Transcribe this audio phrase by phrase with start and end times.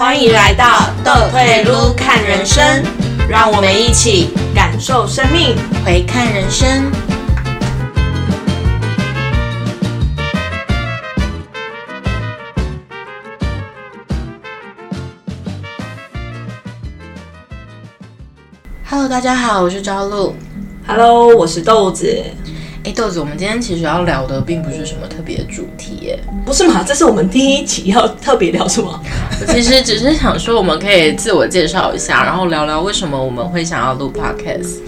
[0.00, 2.82] 欢迎来到豆退路看人生，
[3.28, 5.54] 让我们一起感受生命，
[5.84, 6.90] 回看人生。
[18.88, 20.34] Hello，大家好，我是朝露。
[20.86, 22.24] Hello，我是豆子。
[22.82, 26.82] 哎，豆子，我们今天其实要聊的并不是什么特别的主题耶，不是嘛？
[26.82, 28.98] 这是我们第一集要特别聊什么？
[29.40, 34.78] 我其实只是想说，我们可以自我介绍一下，然后聊聊为什么我们会想要录 podcast。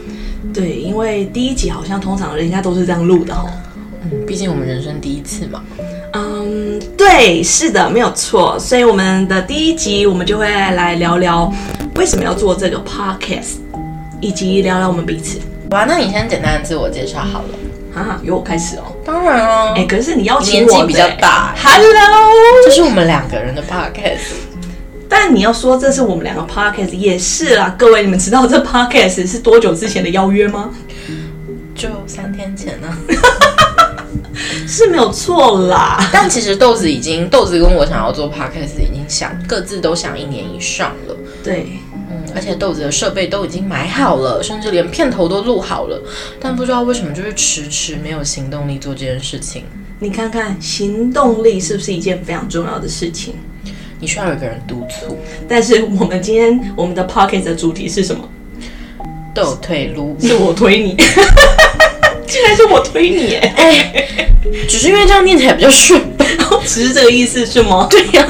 [0.55, 3.47] 对，因为第一集好像通常人家都是这样录的哦。
[4.05, 5.63] 嗯，毕竟我们人生第一次嘛。
[6.15, 8.59] 嗯，对，是的，没有错。
[8.59, 11.53] 所以我们的第一集，我们就会来聊聊
[11.97, 13.57] 为什么要做这个 podcast，
[14.21, 15.39] 以及聊聊我们彼此。
[15.71, 17.49] 哇，那你先简单的自我介绍好了。
[17.95, 18.85] 哈哈，由我开始哦。
[19.05, 21.55] 当然哦，哎，可是你邀请我的年纪比较大。
[21.63, 21.89] Hello，
[22.65, 24.33] 这是我们两个人的 podcast。
[25.09, 30.71] 但你要说这是我们两个 podcast 也是啦，各位你们知道这 podcast 是多久之前的邀约吗？
[31.75, 32.89] 就三天前呢、
[34.67, 36.09] 是没有错啦。
[36.13, 41.17] 但其实豆子已经，豆子跟我想要做 podcast 已经想各自都想一年以上了。
[41.45, 41.67] 对，
[42.13, 46.03] 嗯，而且豆子的设备都已经买好了，甚至连片头都录好了，
[46.39, 49.65] 但不知道为什么就是迟迟没有行动力做这件事情。
[49.99, 53.35] 你看看行动力是不是一件非常重要的事情？
[53.99, 55.17] 你需要有个人督促。
[55.49, 58.29] 但是我们今天我们的 pocket 的主题是什么？
[59.35, 60.95] 豆退路，是我推你，
[62.27, 64.29] 竟然是我推你，哎，哎，
[64.69, 66.03] 只是因为这样念起来比较顺。
[66.67, 67.87] 只是这个意思是吗？
[67.89, 68.27] 对呀、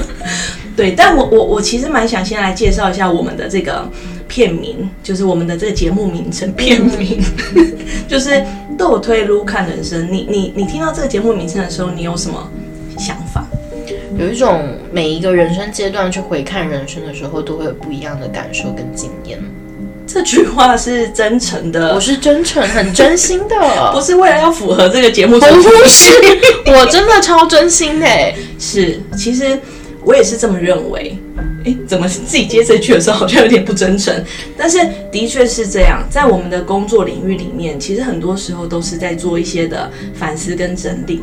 [0.77, 3.89] 对，但我我我其实蛮想先来介绍一下我们的这个
[4.29, 7.23] 片名，就是我们的这个节目名称片名，
[8.09, 8.43] 就是
[8.79, 10.11] 斗推撸看人生。
[10.11, 12.51] 你你你听到这个节目名称的时候，你有什么
[12.99, 13.45] 想法？
[14.19, 19.39] 有一种每一个人生阶段去回看人生的时候，都会有不一样的感受跟经验。
[20.07, 23.57] 这句话是真诚的，我是真诚、很真心的，
[23.95, 25.39] 不是为了要符合这个节目？
[25.41, 25.47] 不
[25.89, 26.11] 是，
[26.67, 28.35] 我真的超真心的欸。
[28.59, 29.59] 是，其实
[30.05, 31.17] 我也是这么认为。
[31.65, 34.13] 诶，怎么自己接这句的时候好像有点不真诚？
[34.59, 34.79] 但是
[35.13, 41.23] 的确是这样，在我们的工作领域里面，其实很多时候都是在做一些的反思跟整理。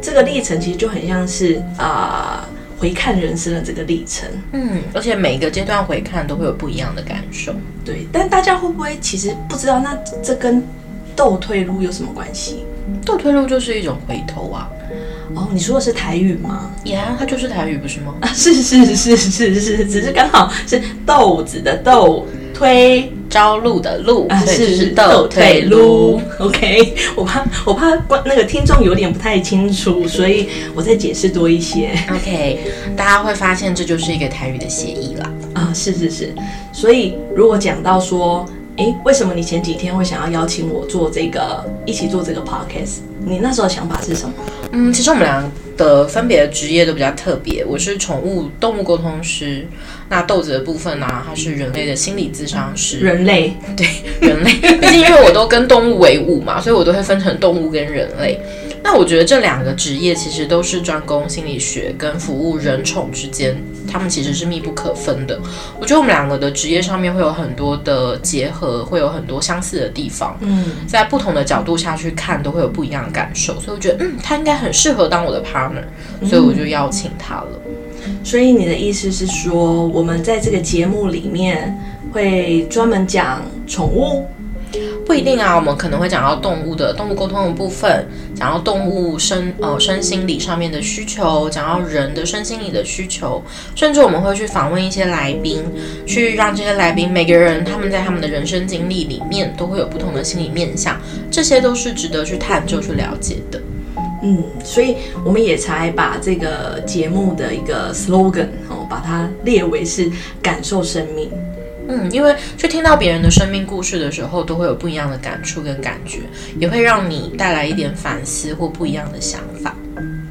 [0.00, 2.48] 这个历程其实就很像是啊、
[2.78, 4.26] 回看人生的这个历程。
[4.52, 7.52] 嗯，而且每一个阶段回看都会有不一样的感受。
[7.84, 10.62] 对，但大家会不会其实不知道，那这跟
[11.14, 12.64] 倒退路有什么关系？
[13.04, 14.70] 倒退路就是一种回头啊，
[15.34, 16.70] 哦，你说的是台语吗？
[16.84, 18.14] 呀、它就是台语不是吗？
[18.20, 26.20] 啊，是是是是是，只是刚好是豆子的豆推朝露的露，啊，是是倒倒退退路路。。
[26.46, 32.60] OK，我怕我怕观那个听众有点不太清楚，所以我再解释多一些 OK，
[32.96, 35.30] 大家会发现这就是一个台语的协议啦。
[35.54, 35.70] 啊。
[35.74, 36.32] 是是是，
[36.72, 38.46] 所以如果讲到说，
[38.76, 42.98] 诶，为什么你前几天会想要邀请我做这个一起做这个 podcast？
[43.24, 44.34] 你那时候的想法是什么？
[44.72, 47.64] 嗯，其实我们俩的分别的职业都比较特别。
[47.64, 49.64] 我是宠物动物沟通师，
[50.08, 52.98] 那豆子的部分呢、它是人类的心理咨商师。
[52.98, 53.86] 人类对
[54.20, 58.40] 人类， 毕竟因为我都跟动物为伍嘛，所以我都会分成动物跟人类。
[58.86, 63.56] 那我觉得这两个职业其实都是专攻心理学跟服务人宠之间，
[63.90, 65.40] 他们其实是密不可分的。
[65.80, 70.36] 我觉得我们两个的职业上面会有很多的结合，会有很多相似的地方。
[70.40, 73.58] 嗯，在不同的角度下去看，都会有不一样的感受。
[73.58, 77.48] 所以我觉得，嗯，他应该很适合当我的 partner，所以我就邀请他了。
[78.22, 81.74] 所以你的意思是说，我们在这个节目里面
[82.12, 84.26] 会专门讲宠物？
[85.06, 93.42] 不一定啊，我们可能会讲到动物的动物沟通的部分，讲到动物身呃身心理上面的需求，讲到人的身心理的需求，
[93.74, 95.62] 甚至我们会去访问一些来宾，
[96.06, 100.98] 去让这些来宾每个人他们在他们的人生经历里面都会有不同的心理面向，
[101.30, 103.60] 这些都是值得去探究、去了解的。
[104.22, 111.30] 嗯，所以我们也才把这个节目的一个 slogan 哦，把它列为是感受生命。
[111.88, 116.20] 嗯，因为去听到别人的生命故事的时候，都会有不一样的感触跟感觉，
[116.58, 119.74] 也会让你带来一点反思或不一样的想法。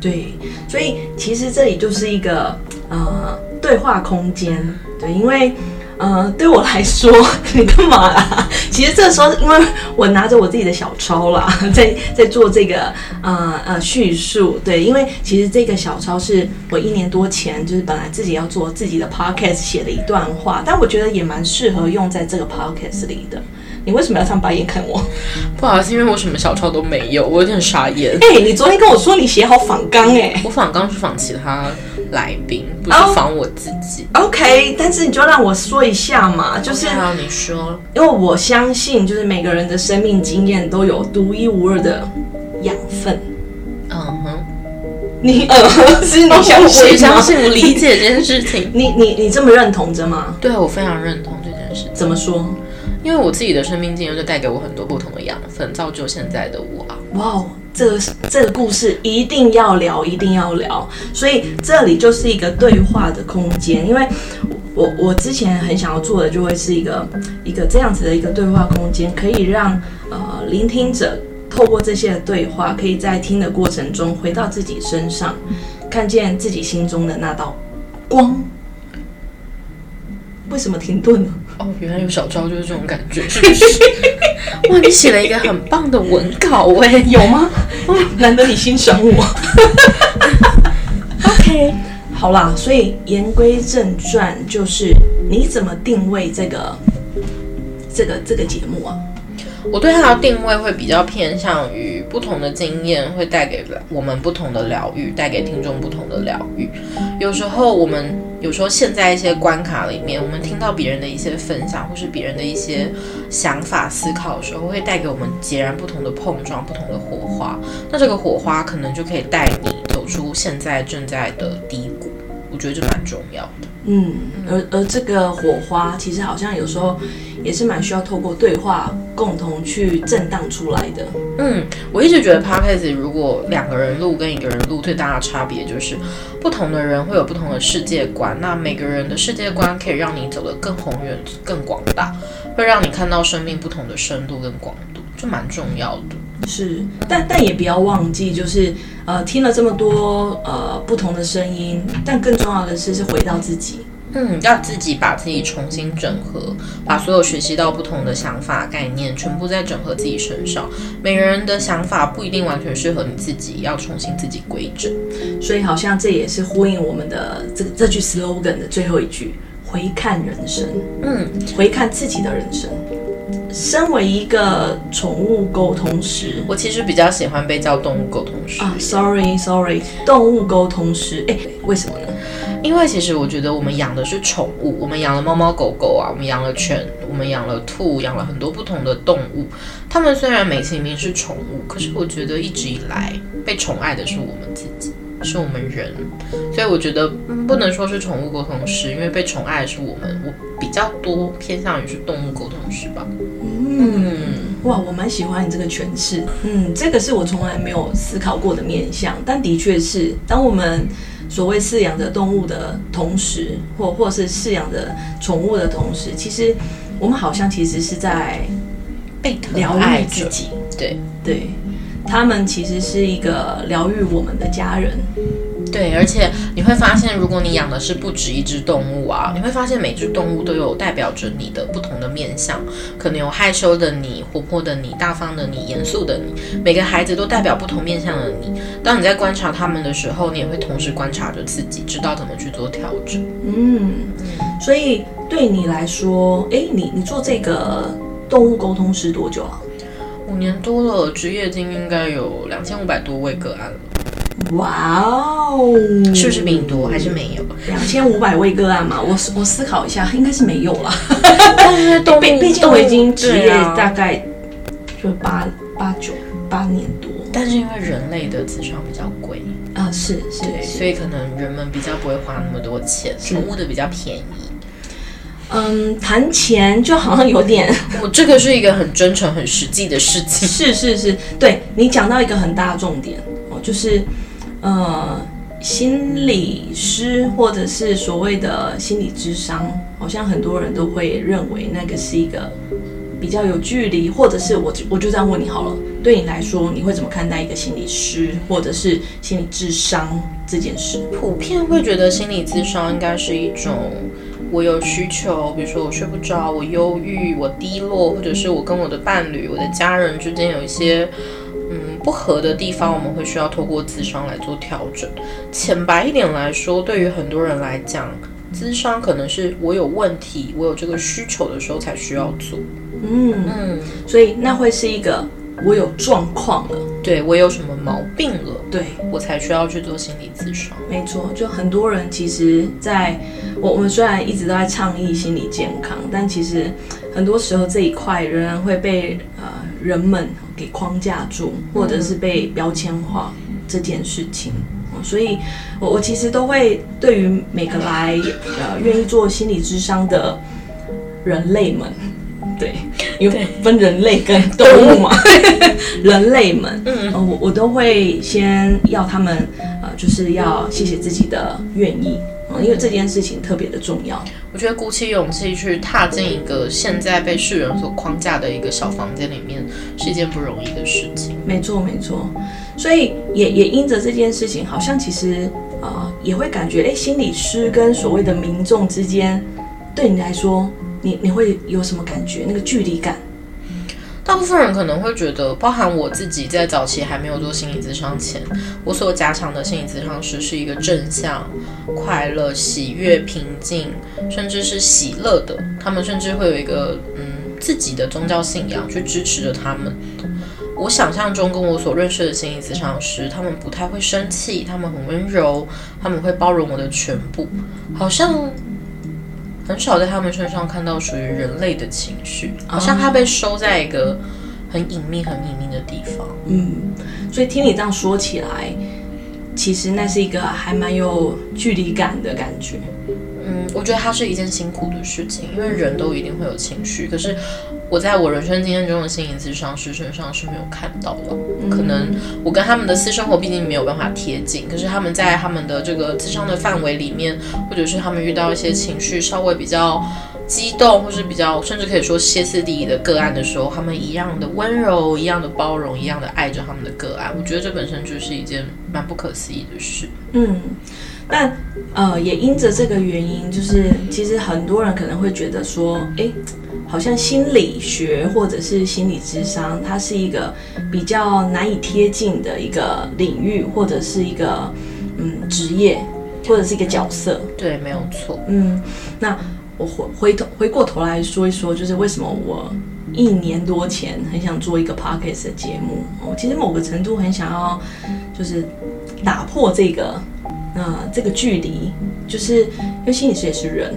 [0.02, 0.34] 对，
[0.68, 2.58] 所以其实这里就是一个
[2.90, 4.58] 呃对话空间。
[5.00, 5.54] 对，因为
[5.98, 7.12] 呃对我来说，
[7.54, 8.48] 你干嘛啦？
[8.72, 9.58] 其实这时候，因为
[9.96, 12.92] 我拿着我自己的小抄啦， 在在做这个
[13.22, 14.60] 呃呃叙述。
[14.64, 23.42] 对，因为其实这个小抄是我一年多前就是本来自己要做自己的 podcast 写的一段话，但我觉得也蛮适合用在这个 podcast 里的。
[23.86, 25.04] 你为什么要这样白眼看我？
[25.58, 28.18] 不好意思，因为我什么小抄都没有，我有点傻眼。
[28.22, 31.66] 哎、你昨天跟我说你写好仿纲哎、我仿纲是仿其他
[32.14, 34.08] 来宾，不是防我自己。
[34.14, 42.08] OK，但是你就让我说一下嘛，就是还有你说，因为我相信，就是每个人的生命经验都有独一无二的
[42.62, 43.20] 养分。
[43.90, 44.46] 嗯哼，
[45.22, 45.70] 你呃，
[46.02, 46.90] 是你相我信吗？
[46.90, 48.72] 也相信，我理解这件事情。
[48.74, 50.36] 你你你这么认同着吗？
[50.40, 52.48] 对我非常认同这件事，怎么说？
[53.04, 56.98] 因为我自己的生命经验就带给我很多不同的养分，造就现在的我啊。
[57.16, 58.00] 哇哦，这个
[58.30, 60.88] 这个故事一定要聊，一定要聊。
[61.14, 64.08] 所以这里就是一个对话的空间，因为
[64.76, 67.08] 我我之前很想要做的就会是一个
[67.44, 75.36] 一个这样子的一个对话空间，可以让呃聆听者透过这些的对话，可以在听的过程中回到自己身上，
[75.90, 77.58] 看见自己心中的那道
[78.08, 78.44] 光。
[80.50, 81.34] 为什么停顿呢？
[81.58, 83.66] 哦，原来有小招就是这种感觉，是不是？
[84.72, 87.50] 哇，你写了一个很棒的文稿哎，有吗？
[88.18, 89.26] 难得你欣赏我。
[91.28, 91.74] OK，
[92.14, 94.96] 好啦，所以言归正传，就是
[95.30, 96.78] 你怎么定位这个
[97.94, 98.98] 这个这个节目啊？
[99.72, 106.70] 我对它的定位会比较偏向于不同的经验会带给我们不同的疗愈，带给听众不同的疗愈。
[107.20, 112.92] 有时候我们有时候陷在一些关卡里面，我们听到别人的一些分享，或是别人的一些
[113.30, 117.58] 想法、思考的时候，会带给我们截然不同的碰撞、不同的火花。
[117.90, 122.03] 那这个火花可能就可以带你走出现在正在的低谷。
[122.54, 123.68] 我觉得这蛮重要的。
[123.86, 124.14] 嗯，
[124.48, 126.98] 而而这个火花其实好像有时候
[127.44, 131.06] 也是蛮需要透过对话共同去震荡出来的。
[131.40, 135.98] 嗯，我一直觉得 podcast 如果两个人录跟一个人录最大的差别就是，
[136.40, 142.16] 不同的人会有不同的世界观，那每个人的世界观可以让你走得更宏远、更广大，
[142.56, 146.16] 会让你看到生命不同的深度跟广度，就蛮重要的。
[146.48, 148.74] 是，但但也不要忘记，就是
[149.06, 153.80] 呃，听了这么多呃不同的声音，但更重要的是是回到自己。
[154.16, 156.56] 嗯，要自己把自己重新整合，
[156.86, 160.70] 把所有学习到不同的想法、概念，全部再整合自己身上。
[161.02, 164.92] 每个人的想法不一定完全适合你自己，要重新自己规整。
[165.42, 169.34] 所以好像这也是呼应我们的这这句 slogan 的最后一句：
[169.66, 170.68] 回看人生。
[171.02, 172.70] 嗯，回看自己的人生。
[173.54, 178.64] 身为一个宠物沟通师我其实比较喜欢被叫动物沟通师。
[178.64, 182.08] 啊，sorry sorry，动物沟通师，哎，为什么呢？
[182.64, 189.46] 因为其实我觉得我们养的是宠物，我们养了猫猫狗狗啊，我们养了犬，我们养了兔，养了很多不同的动物。
[189.88, 193.14] 它们虽然美其名是宠物，可是我觉得一直以来
[193.46, 195.94] 被宠爱的是我们自己，是我们人。
[196.52, 200.20] 所以我觉得、嗯不能说是宠物沟通师，因为被宠爱的是我们。
[200.26, 200.38] 我比
[200.74, 203.06] 较多偏向于是动物沟通师吧。
[203.40, 206.26] 嗯，哇，我蛮喜欢你这个诠释。
[206.44, 210.88] 嗯，这个是我从来没有思考过的面向，但的确是，当我们
[211.30, 216.56] 所谓饲养着动物的同时，或或是饲养着宠物的同时，其实
[217.00, 218.40] 我们好像其实是在
[219.22, 220.48] 被疼疗愈自己。
[220.76, 221.48] 对对，
[222.06, 224.98] 他们其实是一个疗愈我们的家人。
[225.74, 232.62] 对，而且你会发现，如果你养的是不止一只动物啊，你会发现每只动物都有代表着你的不同的面相，
[232.98, 238.62] 可能有害羞的你、活泼的你、大方的你、严肃的你，每个孩子都代表不同面相的你。
[238.84, 243.26] 当你在观察他们的时候，你也会同时观察着自己，知道怎么去做调整。
[243.44, 243.94] 嗯，
[244.62, 247.90] 所以对你来说，哎，你你做这个
[248.30, 249.60] 动物沟通师多久啊？
[250.28, 253.78] 五年多了，职业经应该有两千五百多位个案了，
[254.52, 255.74] 哇哦，
[256.14, 256.88] 是不是病毒？
[256.88, 257.44] 还是没有？
[257.68, 259.02] 两千五百位个案嘛？
[259.02, 260.92] 我思我思考一下，应该是没有了。
[261.58, 264.24] 但是 毕毕竟我已经职业大概
[265.02, 265.48] 就八
[265.78, 266.14] 八九
[266.50, 269.42] 八年多但是因为人类的智商比较贵，
[269.74, 274.24] 啊，是是，所以可能人们比较不会花那么多钱，宠物的比较便宜。
[275.50, 277.74] 嗯，谈钱就好像有点。
[278.02, 280.48] 我这个是一个很真诚、很实际的事情。
[280.48, 284.02] 是是是，对你讲到一个很大的重点哦，就是
[284.64, 285.20] 呃，
[285.60, 292.50] 心理师或者是所谓的心理智商，好像很多人都会认为那个是一个
[293.20, 300.18] 比较有距离，或者是我我就这样问你好了，对你来说，你会怎么看待一个心理师或者是心理智商
[300.48, 301.00] 这件事？
[301.20, 303.92] 普遍会觉得心理智商应该是一种
[304.50, 311.10] 我有需求，比如说我睡不着，我忧郁，我低落，或者是我跟我的伴侣、我的家人之间有一些
[311.74, 315.10] 嗯不合的地方，我们会需要透过咨商来做调整。
[315.52, 318.12] 浅白一点来说，对于很多人来讲，
[318.54, 322.60] 咨商可能是我有问题，我有这个需求的时候才需要做。
[323.02, 325.26] 嗯，嗯，所以那会是一个
[325.66, 330.78] 我有状况了，对我有什么毛病了，对，我才需要去做心理咨商。
[330.90, 333.20] 没错，就很多人其实在
[333.62, 336.72] 我我们虽然一直都在倡议心理健康，但其实
[337.14, 339.44] 很多时候这一块仍然会被呃
[339.84, 343.34] 人们给框架住，或者是被标签化
[343.68, 344.54] 这件事情。
[345.04, 345.38] 所以，
[345.82, 348.18] 我我其实都会对于每个来
[348.60, 350.40] 呃愿意做心理智商的
[351.26, 351.92] 人类们，
[352.58, 352.76] 对，
[353.20, 355.10] 因为分人类跟动物嘛，
[356.04, 359.46] 人类们，嗯，我我都会先要他们
[359.94, 362.18] 呃，就是要谢谢自己的愿意
[362.50, 364.24] 啊，因为这件事情特别的重要。
[364.52, 369.66] 我觉得鼓起勇气去踏进一个现在被世人所框架的一个小房间里面，
[369.98, 371.36] 是一件不容易的事情。
[371.46, 372.30] 没错，没错。
[372.78, 375.50] 所以也也因着这件事情，好像其实
[375.82, 379.44] 啊，也会感觉，哎，心理师跟所谓的民众之间，
[379.96, 380.70] 对你来说，
[381.02, 382.46] 你你会有什么感觉？
[382.48, 383.18] 那个距离感？
[384.26, 388.42] 大部分人可能会觉得，包含我自己在早期还没有做心理咨商前，
[388.86, 391.50] 我所加强的心理咨商师是一个正向、
[391.96, 393.92] 快乐、喜悦、平静，
[394.32, 395.58] 甚至是喜乐的。
[395.80, 397.24] 他们甚至会有一个嗯
[397.60, 399.94] 自己的宗教信仰去支持着他们。
[400.76, 405.68] 我想象中跟我所认识的心理咨商师，他们不太会生气，他们很温柔，
[406.02, 407.48] 他们会包容我的全部，
[407.94, 408.50] 好像
[409.68, 414.20] 很少在他们身上看到属于人类的情绪，好像他被收在一个
[414.70, 416.28] 很隐秘、很隐秘的地方。
[416.48, 416.94] 嗯，
[417.32, 418.74] 所以听你这样说起来，
[419.56, 422.80] 其实那是一个还蛮有距离感的感觉。
[423.46, 427.36] 嗯，我觉得它是一件辛苦的事情，因为人都一定会有情绪，可是。
[427.94, 432.08] 我在我人生经验中的心理咨商师身上是没有看到的，可能
[432.44, 437.38] 我跟他们的私生活毕竟没有办法贴近，可是他们在他们的这个咨商的范围里面，
[437.70, 440.04] 或者是他们遇到一些情绪稍微比较
[440.48, 447.32] 激动，或是比较甚至可以说歇斯底里的个案的时候，他们一样的温柔，一样的包容，一样的爱着他们的个案。
[447.38, 450.10] 我觉得这本身就是一件蛮不可思议的事。
[450.32, 450.60] 嗯。
[451.26, 451.56] 但
[451.94, 456.30] 呃，也因着这个原因，就是其实很多人可能会觉得说，哎，
[456.94, 460.54] 好像心理学或者是心理智商，它是一个
[460.92, 464.72] 比较难以贴近的一个领域，或者是一个
[465.18, 466.00] 嗯职业，
[466.48, 467.42] 或者是一个角色。
[467.58, 468.40] 对，没有错。
[468.48, 468.80] 嗯，
[469.20, 469.36] 那
[469.76, 472.72] 我回回头回过头来说一说，就是为什么我
[473.12, 477.82] 一年多前很想做一个 podcast 的节目，我其实某个程度很想要，
[478.38, 478.64] 就是
[479.26, 480.14] 打破这个。
[480.76, 481.92] 那这个距离，
[482.28, 483.96] 就是因为心理师也是人，哦，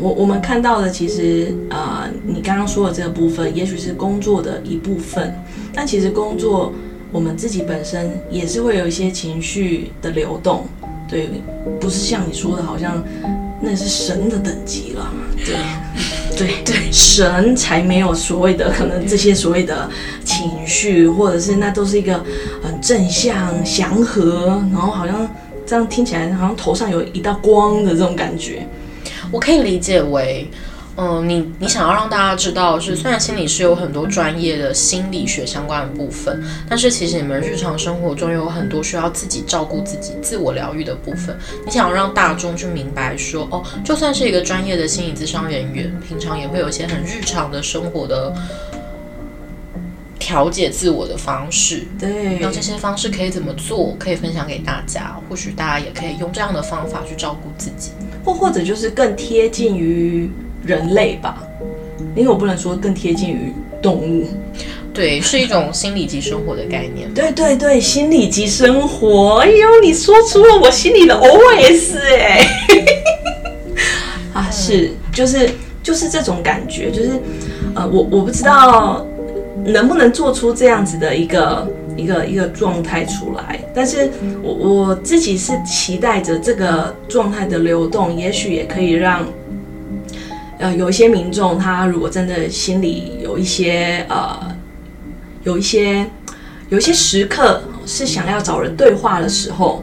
[0.00, 5.34] 我我们看到的其实啊，你刚刚说的这个部分，也许是工作的一部分，
[5.74, 6.72] 但其实工作
[7.12, 10.64] 我们自己本身也是会有一些情绪的流动，
[11.08, 11.28] 对，
[11.78, 13.02] 不是像你说的，好像
[13.60, 15.56] 那是神的等级了，对，
[16.36, 19.88] 对对，神才没有所谓的可能这些所谓的
[20.24, 22.24] 情绪，或者是那都是一个
[22.62, 25.28] 很正向祥和，然后好像。
[25.66, 28.66] 这样听起来好像头上有一道光的这种感觉，
[29.30, 30.50] 我可以理解为，
[30.96, 41.38] 嗯，你你想要让大家知道是，虽然心理是有很多专业的心理学相关的部分，但是其实你们日常生活中有很多需要自己照顾自己、自我疗愈的部分。
[41.64, 48.34] 你想要让大众去明白说，哦，就算是一个专业的心理咨商人员，平常也会有一些很日常的生活的。
[50.22, 53.96] 调节自我的方式，对，那这些方式可以怎么做？
[53.98, 57.90] 可以分享给大家，或许大家也可以用这样的方法去照顾自己，
[58.24, 60.30] 或或者就是更贴近于
[60.64, 61.42] 人类吧，
[62.14, 64.26] 因为我不能说更贴近于动物，
[64.92, 67.08] 对，是一种心理及生活的概念。
[67.14, 69.38] 对对对，心理及生活。
[69.38, 72.46] 哎呦，你说出了我心里的 OS 哎，
[74.34, 75.50] 啊，是，就是
[75.82, 77.10] 就是这种感觉，就是
[77.74, 79.06] 呃，我我不知道。
[79.62, 83.60] 能不能做出这样子的一个一个一个状态出来？
[83.74, 84.10] 但是
[84.42, 89.26] 我我自己是期待着这个状态的流动，也许也可以让
[90.58, 94.38] 呃有一些民众，他如果真的心里有一些呃
[95.44, 96.06] 有一些
[96.68, 99.82] 有一些时刻是想要找人对话的时候，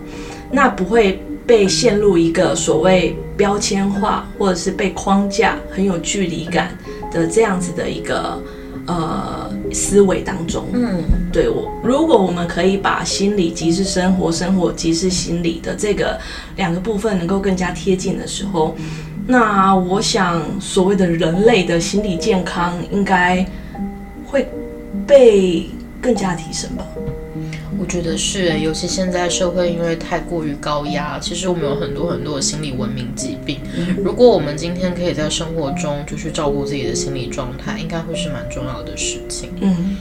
[0.51, 6.77] 那不会被陷入一个所谓标签化或者是被框架很有距离感
[7.11, 8.41] 的这样子的一个。
[8.87, 16.17] 呃，思维当中，嗯，对我，如果我们可以把心理即是生活，生活即是心理的这个
[16.55, 18.77] 两个部分能够更加贴近的时候，
[19.27, 23.45] 那我想所谓的人类的心理健康应该
[24.25, 24.47] 会
[25.05, 25.69] 被
[26.01, 26.85] 更加提升吧。
[27.87, 33.61] 我觉得是，尤其现在社会因为太过于高压，其实我们有很多很多的心理文明疾病。
[34.03, 39.51] 如果我们今天可以在生活中就去照顾自己的心理状态，应该会是蛮重要的事情。
[39.61, 39.95] 嗯，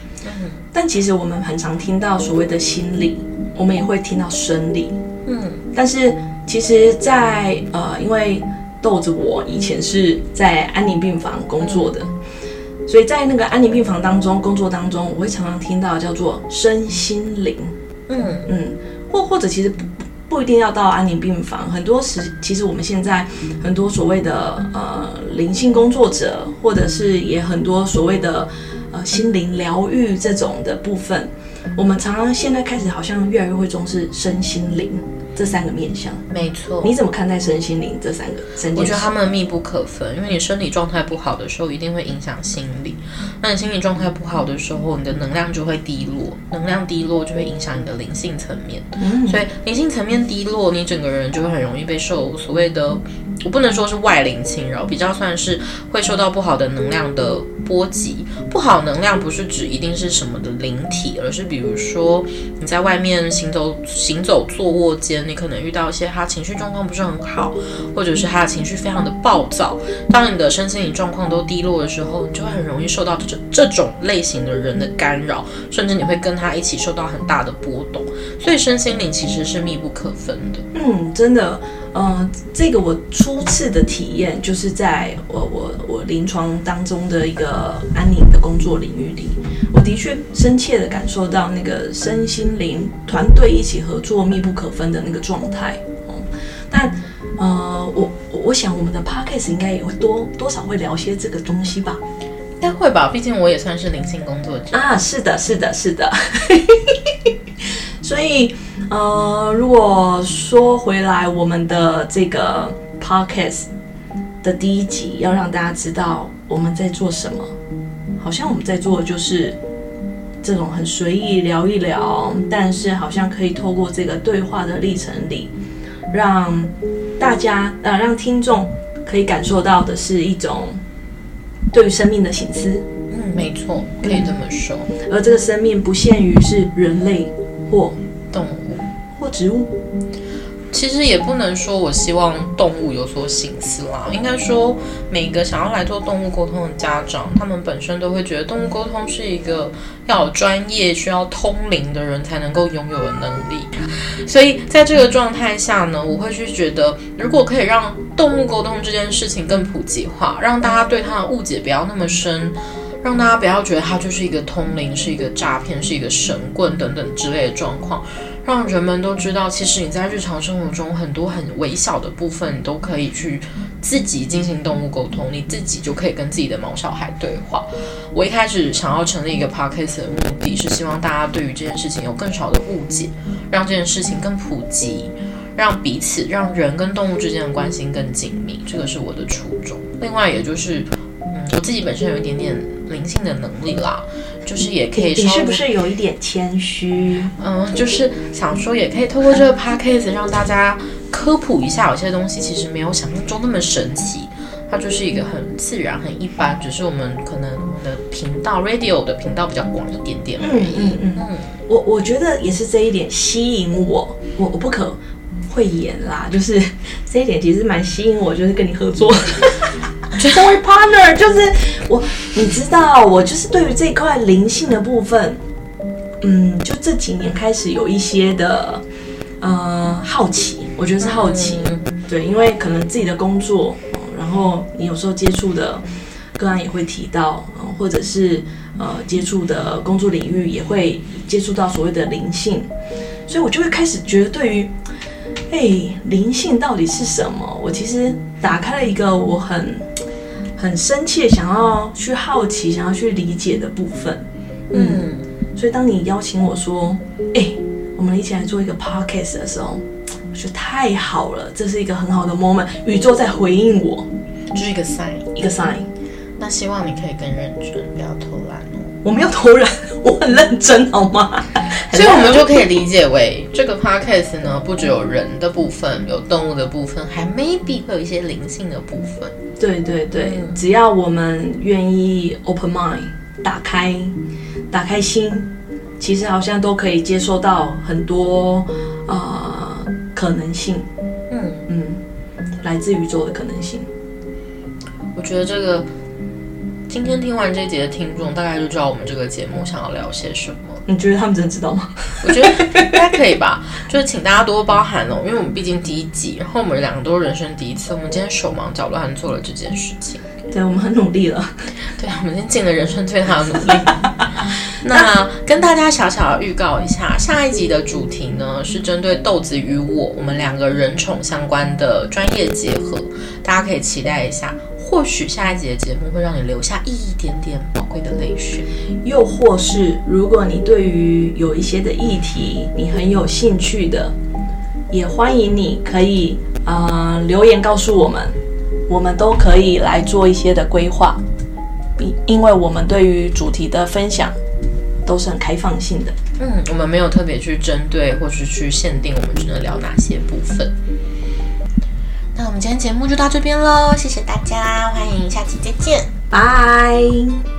[0.72, 3.18] 但其实我们很常听到所谓的心理，
[3.56, 4.90] 我们也会听到生理。
[5.28, 6.12] 嗯，但是
[6.44, 8.42] 其实在，呃，因为
[8.82, 12.00] 豆子我以前是在安宁病房工作的，
[12.88, 17.56] 所以在那个安宁病房当中工作当中，我会常常听到叫做身心灵。
[18.08, 18.76] 嗯嗯，
[19.10, 19.84] 或或者其实不
[20.28, 23.26] 不一定要到安宁病房，很多时其实我们现在
[23.62, 28.48] 很多所谓的呃灵性工作者，或者是也很多所谓的
[28.92, 31.28] 呃心灵疗愈这种的部分，
[31.76, 34.92] 我们常常现在开始好像越来越会重视身心灵。
[35.36, 36.12] 这三个面相。
[36.32, 36.82] 没错。
[36.84, 38.80] 你怎么看待身心灵这三个三件事？
[38.80, 42.96] 我觉得他们密不可分，因为你身体状态不好的时候，一定会影响心理。
[43.42, 48.82] 那你心理状态不好的时候，你的能量就会低落，能量低落就会影响你的灵性层面。
[49.28, 52.96] 所以灵性层面低落，你整个人就会很容易被受所谓的，
[53.44, 55.60] 我不能说是外灵侵扰，比较算是
[55.92, 58.24] 会受到不好的能量的波及。
[58.50, 62.24] 不好能量不是指一定是什么的灵体，而是比如说
[62.58, 67.52] 你在外面行走、行走、坐卧间，你可能遇到一些他情绪状况不是很好，
[67.94, 69.78] 或者是他的情绪非常的暴躁。
[70.10, 78.02] 当你的身心灵状况都低落的时候，你就会很容易受到这这种类型的人的干扰，甚至你会跟他一起受到很大的波动。
[78.40, 80.58] 所以身心灵其实是密不可分的。
[80.74, 81.60] 嗯，真的，
[81.96, 89.30] 呃，这个我初次的体验就是在我我我临床当中的一个安宁的工作领域里，
[89.72, 95.78] 我的确深切的感受到那个身心灵团队一起合作密不可分的那个状态。
[96.06, 96.20] 哦，
[96.70, 96.94] 但
[97.38, 101.96] 呃，我我想我们的 podcast 应该也会多多少会聊些这个东西吧。
[102.56, 104.98] 应该会吧，毕竟我也算是灵性工作者啊。
[104.98, 106.12] 是的，是的，是的。
[108.02, 108.54] 所以，
[108.88, 113.64] 呃，如果说回来，我们的这个 podcast
[114.42, 117.44] 的第一集要让大家知道我们在做什么，
[118.22, 119.54] 好像我们在做的就是
[120.42, 125.48] 这种很随意聊一聊，但是好像可以透过这个对话的历程里，
[126.14, 126.62] 让
[127.18, 128.68] 大家呃，让听众
[129.04, 130.68] 可以感受到的是一种
[131.72, 132.80] 对于生命的醒思。
[133.10, 134.76] 嗯，没错，可以这么说。
[135.10, 137.32] 而这个生命不限于是人类。
[137.68, 137.92] 或
[138.30, 138.65] 动物，
[139.30, 139.66] 植物，
[140.72, 144.06] 其实也不能说我希望动物有所醒思啦。
[144.12, 144.76] 应该说，
[145.10, 149.70] 每个想要来做动物沟通的家长，他们本身都会觉得动物沟通是一个
[150.06, 153.64] 要有专业、需要通灵的人才能够拥有的能力。
[154.26, 162.52] 所以在这个状态下呢，我会去觉得，如果可以让动物沟通这件事情更普及化，让大家对它的误解不要那么深。
[163.04, 168.04] 让大家不要觉得它就是一个通灵，是一个诈骗，是一个神棍等等之类的状况，
[168.46, 173.40] 让人们都知道，其实你在日常生活中很多很微小的部分，都可以去
[173.80, 177.66] 自己进行动物沟通，你自己就可以跟自己的毛小孩对话。
[178.14, 183.10] 我一开始想要成立一个 podcast 的目的是希望大家对于这件事情有更少的误解，
[183.50, 185.10] 让这件事情更普及，
[185.56, 189.76] 让彼此让人跟动物之间的关系更紧密，这个是我的初衷。
[190.00, 190.84] 另外，也就是，
[191.20, 192.56] 嗯，我自己本身有一点点。
[192.88, 194.00] 灵性的能力啦，
[194.46, 195.08] 就是也可以。
[195.08, 197.22] 你是不是有一点谦虚？
[197.44, 200.78] 嗯，就是想说，也可以透过这个 podcast 让大家
[201.10, 204.20] 科普一下，有些东西其实没有想象中那么神奇，
[204.70, 210.76] 它就是一个很自然、很一般，只是我们可能我们的频道 radio 的频道比较广一点点而已。
[210.78, 211.38] 嗯嗯嗯。
[211.68, 214.96] 我我觉得也是这一点吸引我，我我不可
[215.50, 216.62] 讳言啦，就是
[217.10, 219.12] 这一点其实蛮吸引我，就是跟你合作。
[220.30, 221.52] 作为 partner，就是
[221.88, 222.02] 我，
[222.34, 225.36] 你知道，我就是对于这块灵性的部分，
[226.22, 228.80] 嗯，就这几年开始有一些的，
[229.40, 231.60] 呃，好奇，我觉得是好奇，
[232.08, 233.76] 对，因为可能自己的工作，
[234.18, 235.80] 然后你有时候接触的
[236.38, 237.44] 个案也会提到，
[237.78, 238.42] 或者是
[238.78, 242.64] 呃接触的工作领域也会接触到所谓的灵性，
[243.26, 244.70] 所以我就会开始觉得，对于，
[245.50, 245.60] 哎，
[246.04, 247.60] 灵性到底是什么？
[247.62, 249.78] 我其实打开了一个我很。
[250.66, 254.18] 很深切想要去好奇、想要去理解的部分，
[254.72, 255.14] 嗯，
[255.56, 256.96] 所以当你邀请我说，
[257.34, 257.52] 哎，
[257.96, 259.78] 我们一起来做一个 podcast 的时候，
[260.32, 264.04] 我觉得太好了，这是一个很好的 moment，宇宙在回应我，
[264.48, 265.76] 就是一个 sign，一个 sign。
[266.36, 268.75] 那希望你可以更认真，不要偷懒哦。
[269.06, 269.70] 我没有偷懒，
[270.02, 271.40] 我很认真，好吗？
[271.94, 279.30] 所以我们就可以理解为，这个 podcast 呢，不只有人的部分，有动物的部分，还 maybe 会有一些灵性的部分。
[279.60, 282.98] 对对对，只要我们愿意 open mind，
[283.44, 283.94] 打开
[284.72, 285.30] 打开心，
[286.00, 288.66] 其实好像都可以接受到很多
[289.06, 290.82] 呃可能性，
[291.30, 291.82] 嗯，嗯，
[292.64, 293.78] 来自宇宙的可能性。
[295.16, 295.84] 我觉得这个
[296.96, 300.56] 今天听完这一节的听众，大概就知道我们这个节目想要聊些什么。
[300.86, 301.90] 你觉得他们真的知道吗？
[302.26, 310.18] 我觉得应该可以吧， 就是请大家多包涵哦，因为我们毕竟第一集，然后我们两个都是人生第一次，我们今天手忙脚乱做了这件事情。
[310.50, 311.46] 对我们很努力了。
[312.00, 313.72] 对，我们今天尽了人生最大的努力。
[314.84, 322.98] 那跟大家小小的预告一下，下一集的主题呢是针对豆子与我，我们两个人宠相关的专业结合，
[323.44, 324.54] 大家可以期待一下。
[324.96, 328.64] 或许下一集的节目会让你留下一点点宝贵的泪水，
[329.04, 334.10] 又或是如果你对于有一些的议题你很有兴趣的，
[334.90, 338.26] 也欢迎你可以呃留言告诉我们，
[338.88, 341.20] 我们都可以来做一些的规划，
[341.98, 344.32] 因因为我们对于主题的分享
[345.04, 346.12] 都是很开放性的。
[346.40, 350.74] 嗯，我们没有特别去针对或是去限定我们只能聊哪些部分。
[352.36, 356.04] 那我们今天节目就到这边喽，谢谢大家，欢迎下期再见。
[356.28, 357.55] 拜。